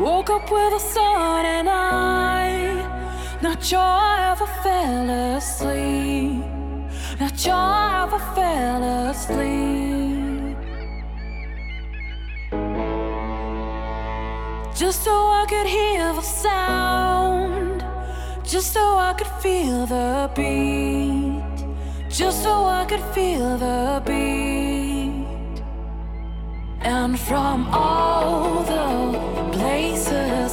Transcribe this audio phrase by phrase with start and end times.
[0.00, 6.42] Woke up with a sun and I, not sure I ever fell asleep.
[7.20, 10.56] Not sure I ever fell asleep.
[14.74, 17.84] Just so I could hear the sound,
[18.44, 21.66] just so I could feel the beat,
[22.08, 25.62] just so I could feel the beat.
[26.80, 29.31] And from all the
[29.82, 30.51] faces.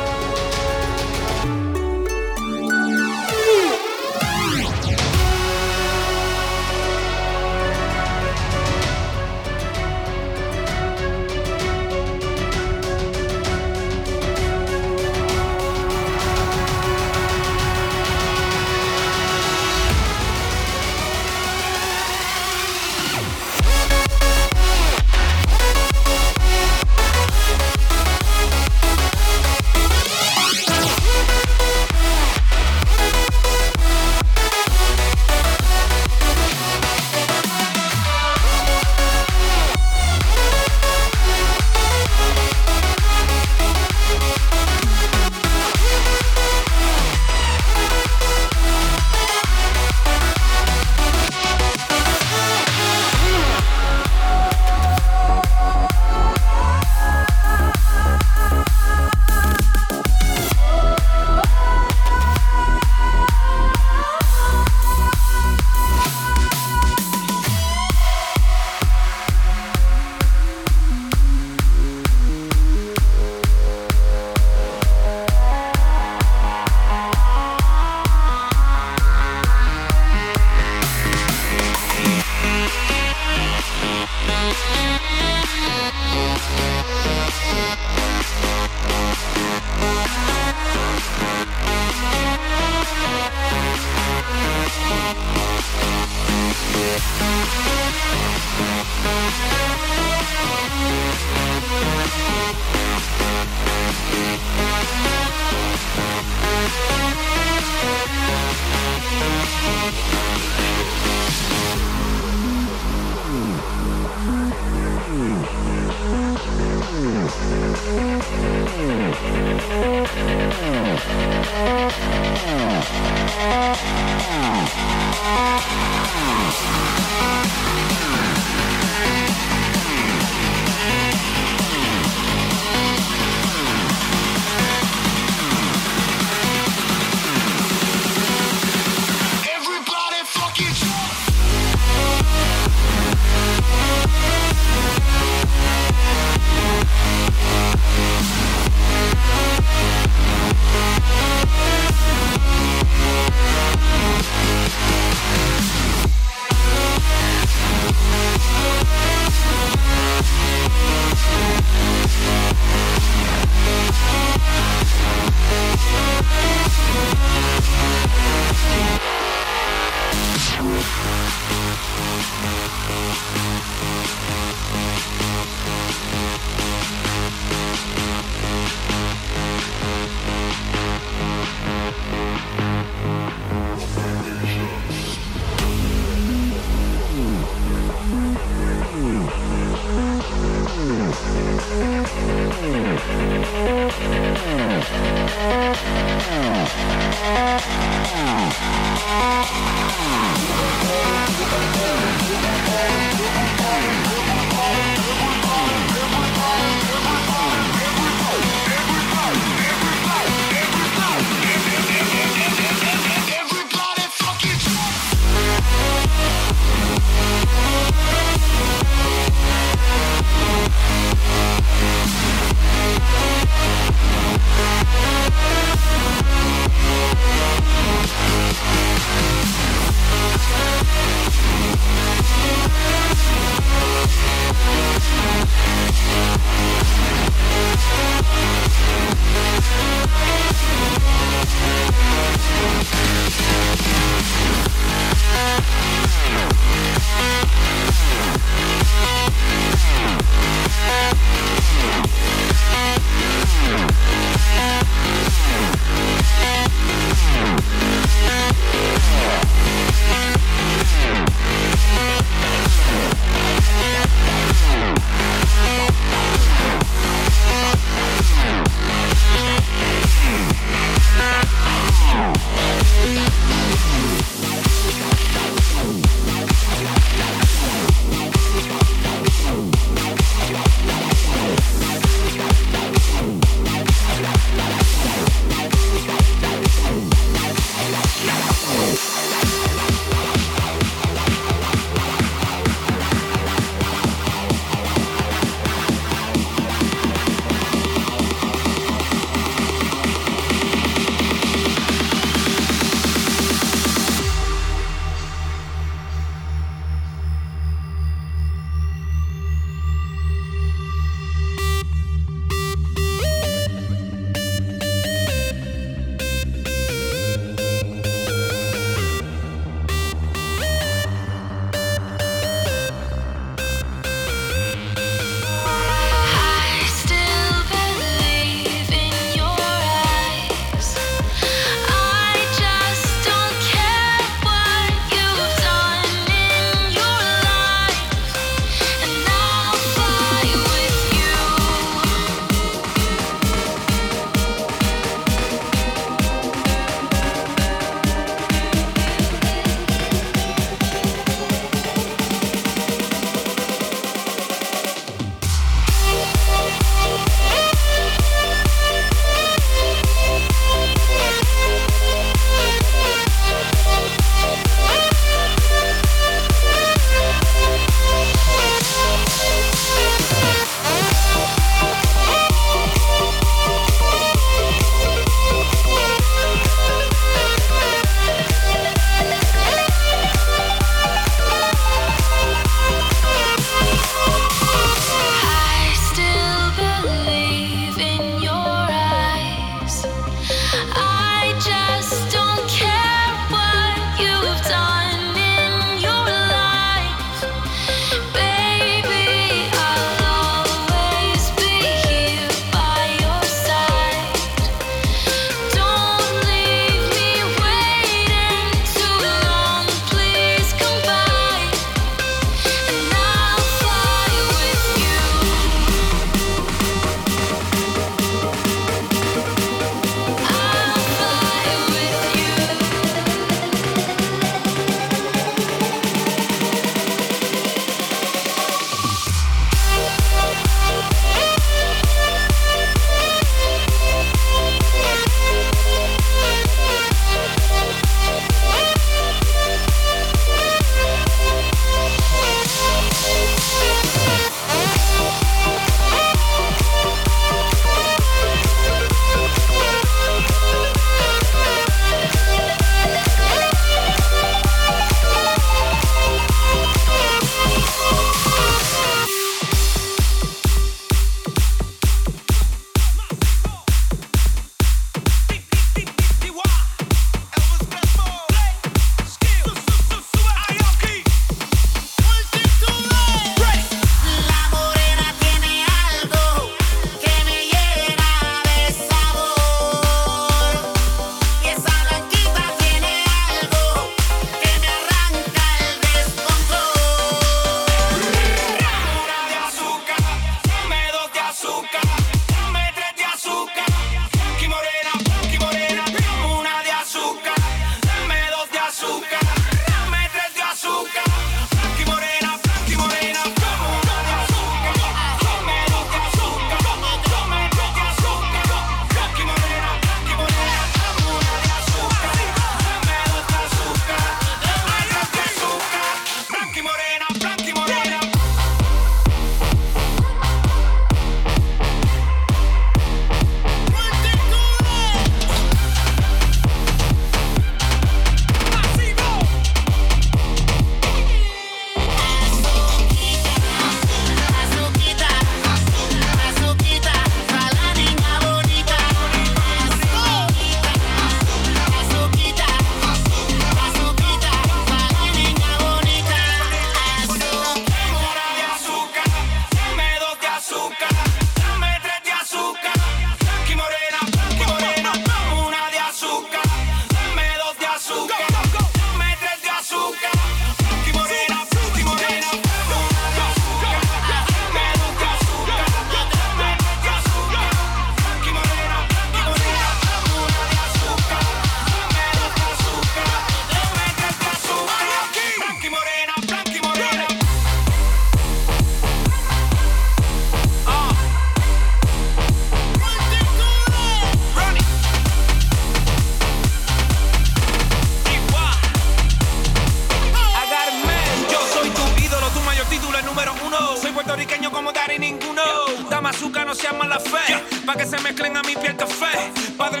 [596.09, 597.63] Dama azúcar, no seas mala fe.
[597.85, 599.51] Pa' que se mezclen a mi piel café.
[599.77, 600.00] Padre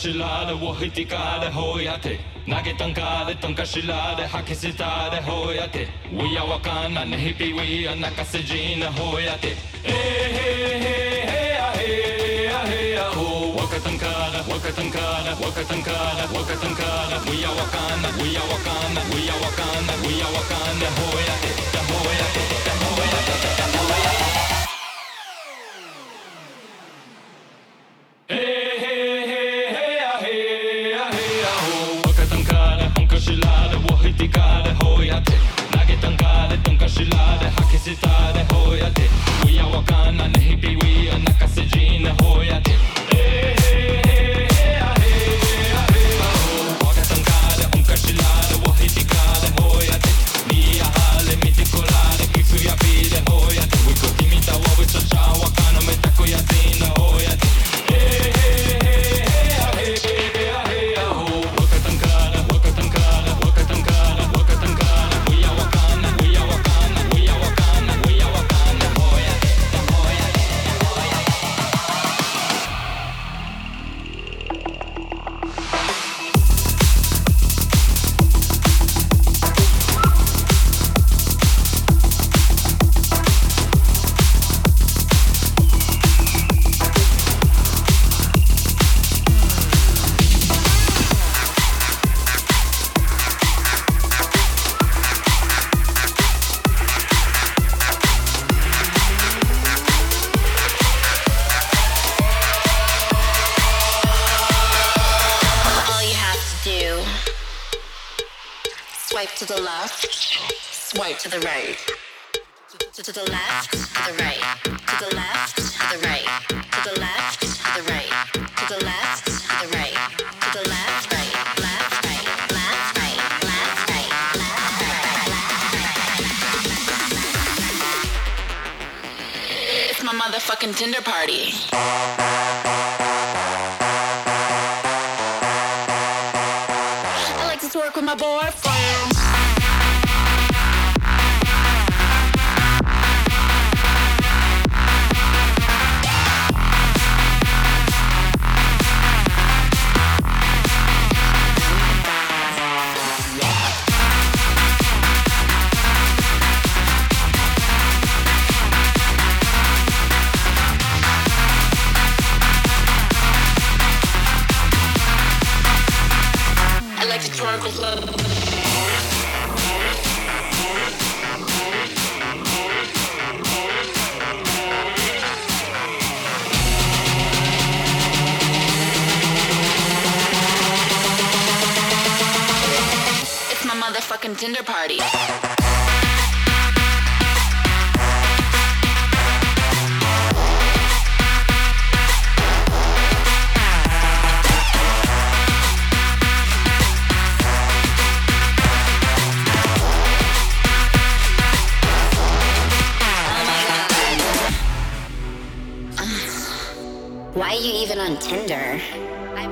[0.00, 4.84] しらでを引きかでほやて投げたんかでとんかしらで吐き捨てで
[5.22, 10.92] ほやて We are わかんなねひぴ We are 泣かせじなほやてえへへ
[11.24, 21.69] へやへやへやほわかたんかだわかたんかだわかたんかだわかたんかだ We are わかんな We are わかんな We are わかんな We are わかんなほやて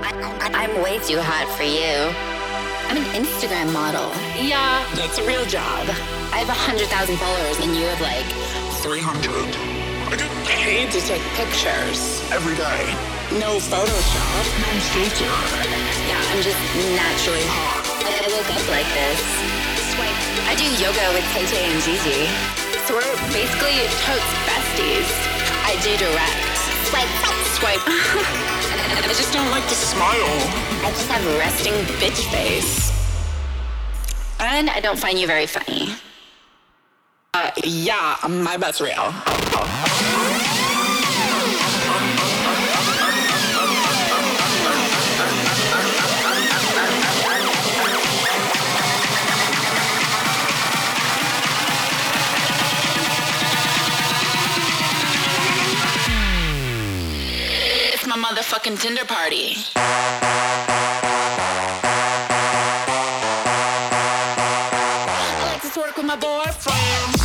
[0.02, 2.12] I, I'm way too hot for you.
[2.90, 4.10] I'm an Instagram model.
[4.40, 5.86] Yeah, that's a real job.
[6.34, 6.88] I have 100,000
[7.18, 8.26] followers and you have like
[8.82, 9.06] 300.
[10.10, 12.26] I get Paid to take pictures.
[12.34, 12.82] every day.
[13.38, 14.44] No Photoshop.
[14.58, 15.30] No filter.
[16.10, 16.58] Yeah, I'm just
[16.98, 17.86] naturally hot.
[18.02, 19.20] I, I woke up like this.
[19.94, 20.20] Swipe.
[20.50, 22.26] I do yoga with Tay Tay and Gigi.
[22.90, 25.06] So we're basically totes besties.
[25.70, 26.58] I do direct.
[26.90, 27.14] Swipe,
[27.54, 28.56] Swipe.
[28.92, 30.14] I just don't like to Smile.
[30.86, 32.92] I just have resting bitch face.
[34.40, 35.94] And I don't find you very funny.
[37.34, 39.14] Uh, yeah, my butt's real.
[58.40, 59.56] Motherfucking Tinder party.
[65.06, 67.19] I like to twerk with my boyfriend.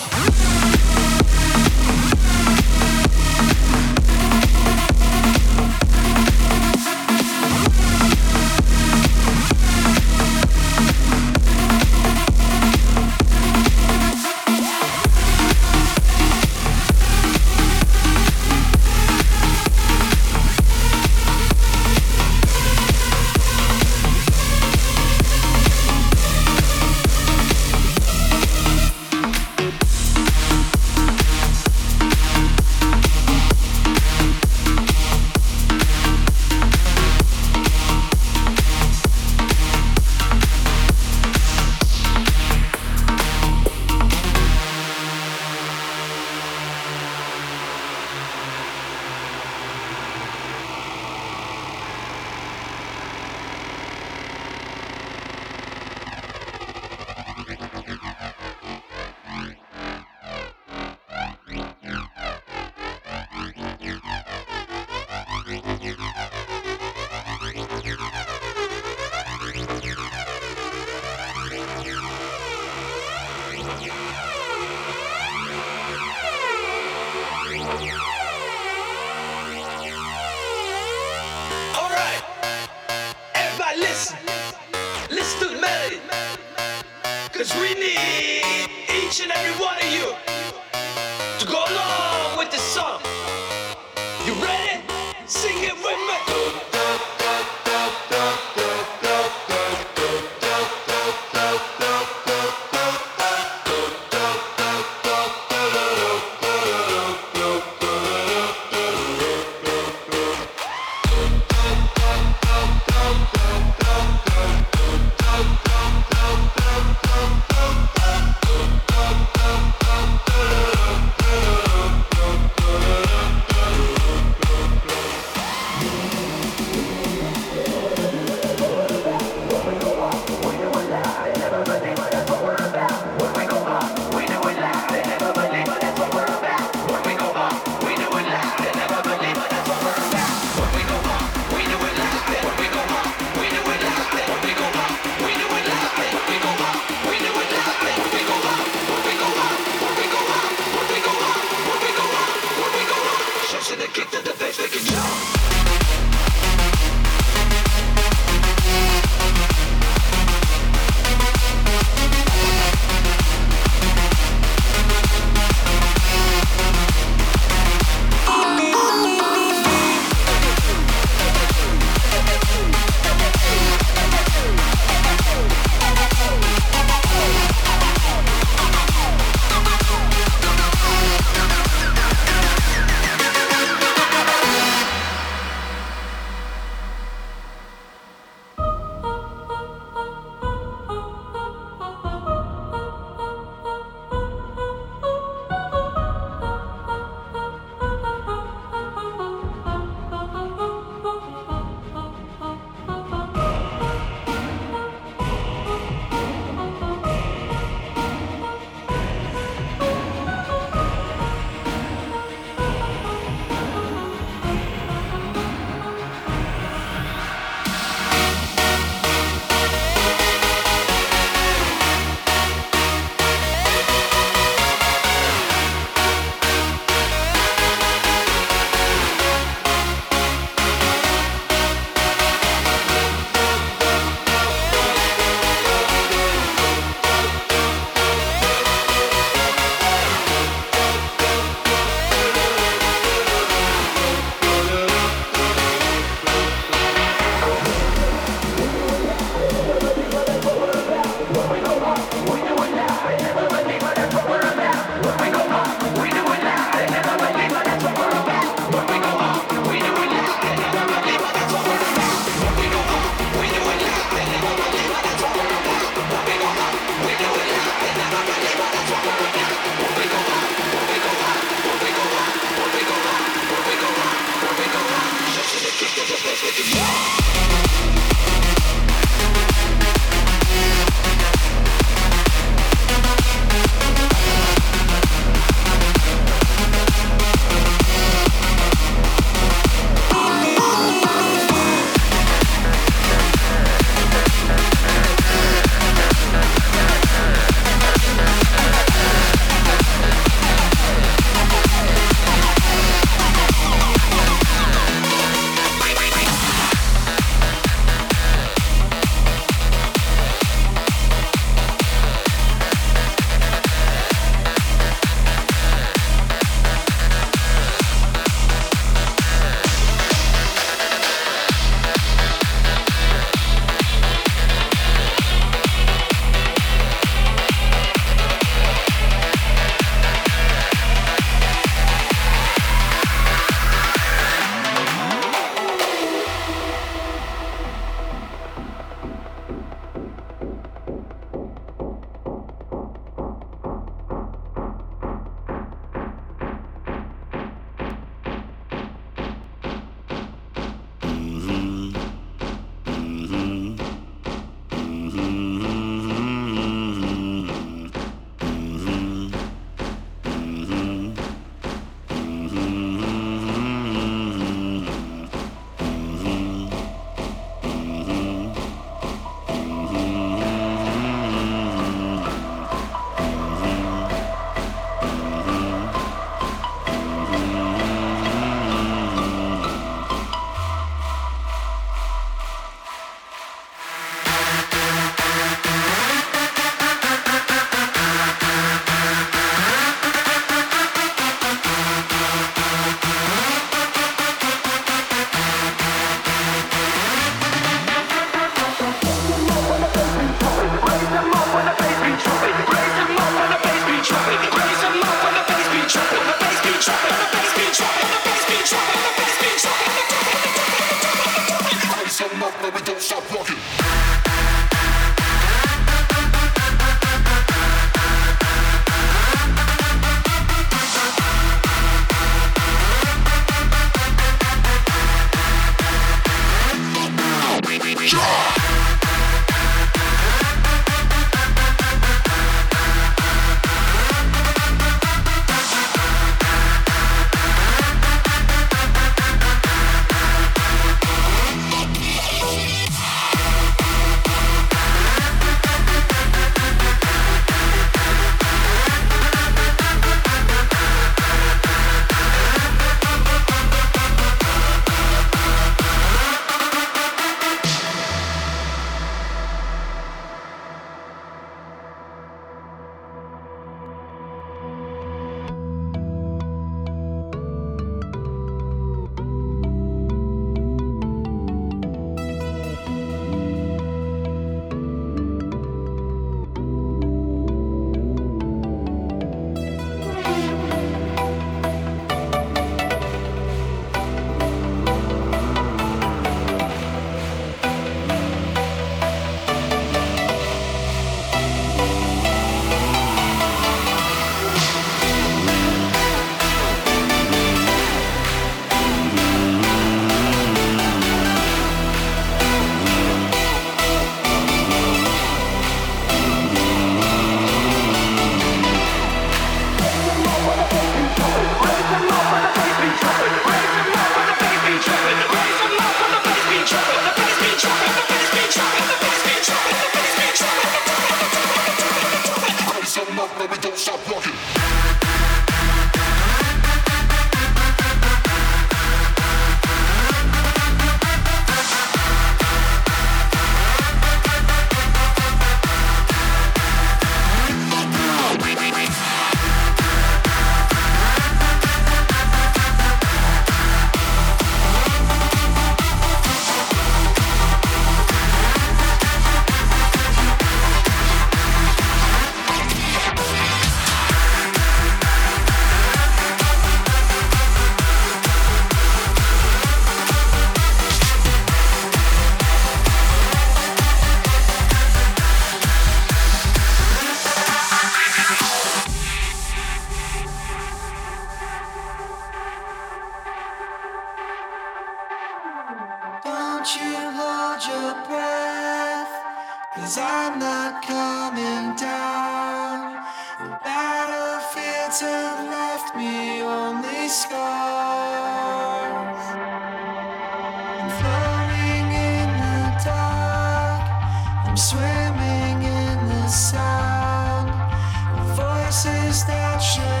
[599.11, 600.00] is that you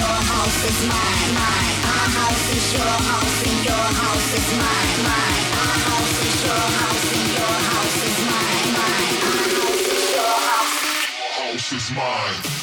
[0.00, 1.78] your house is mine, mine.
[1.92, 5.44] Our house is your house and your house is mine, mine.
[5.62, 9.16] Our house is your house and your house is mine, mine.
[9.28, 10.74] Our house is your house.
[11.38, 12.57] House is mine.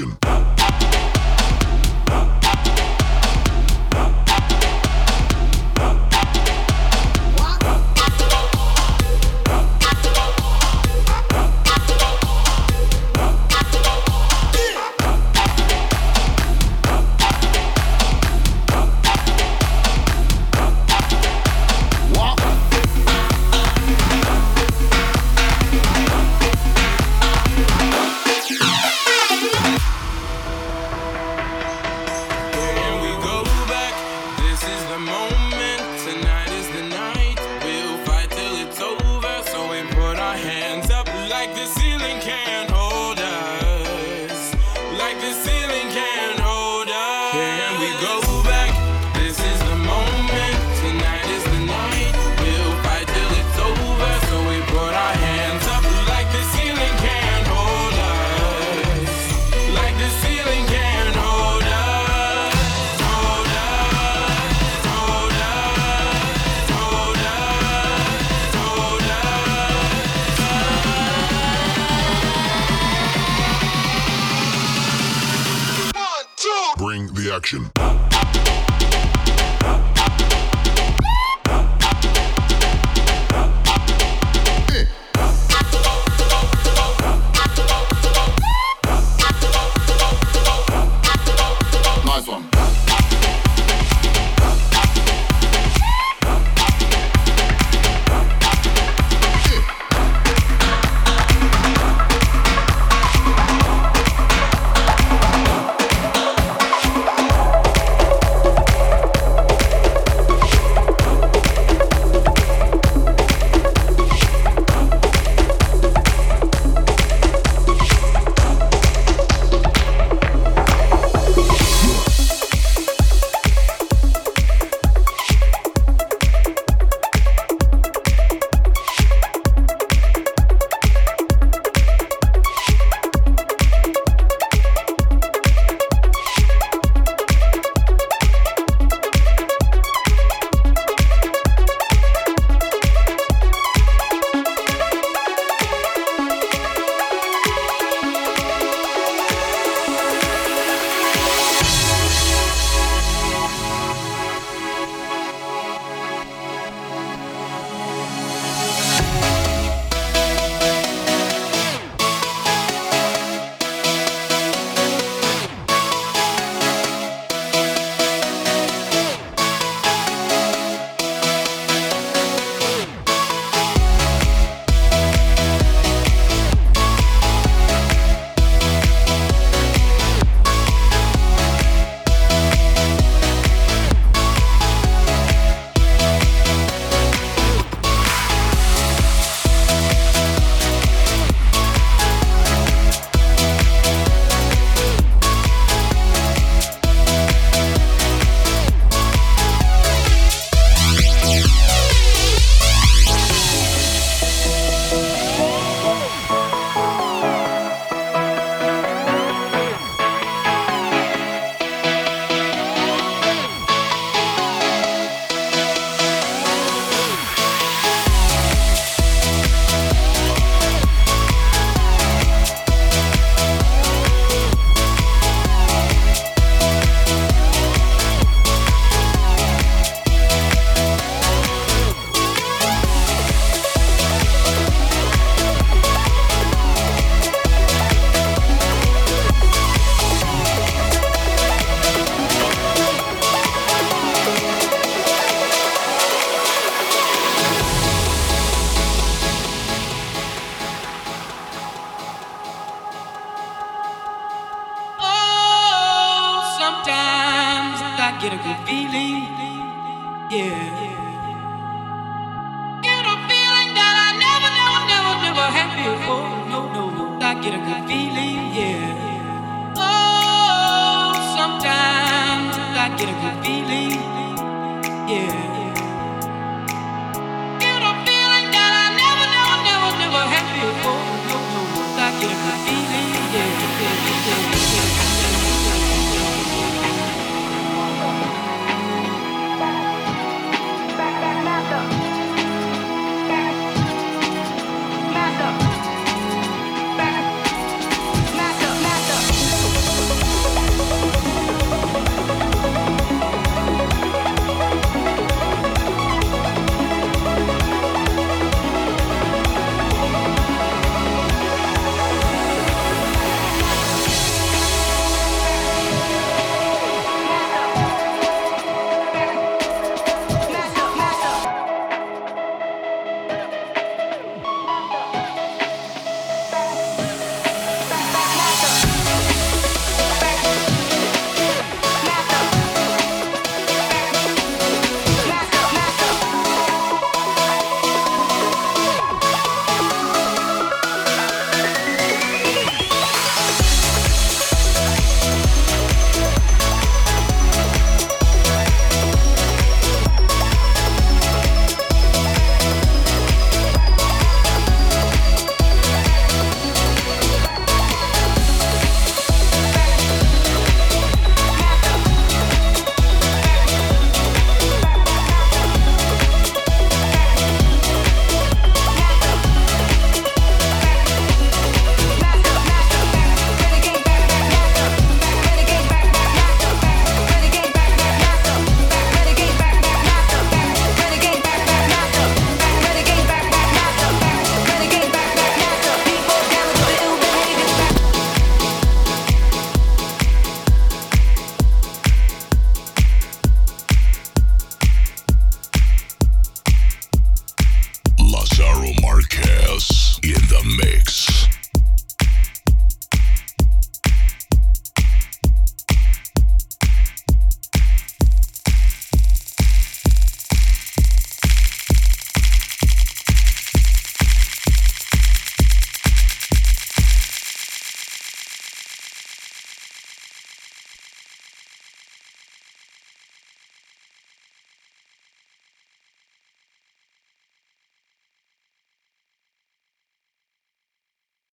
[0.00, 0.27] action.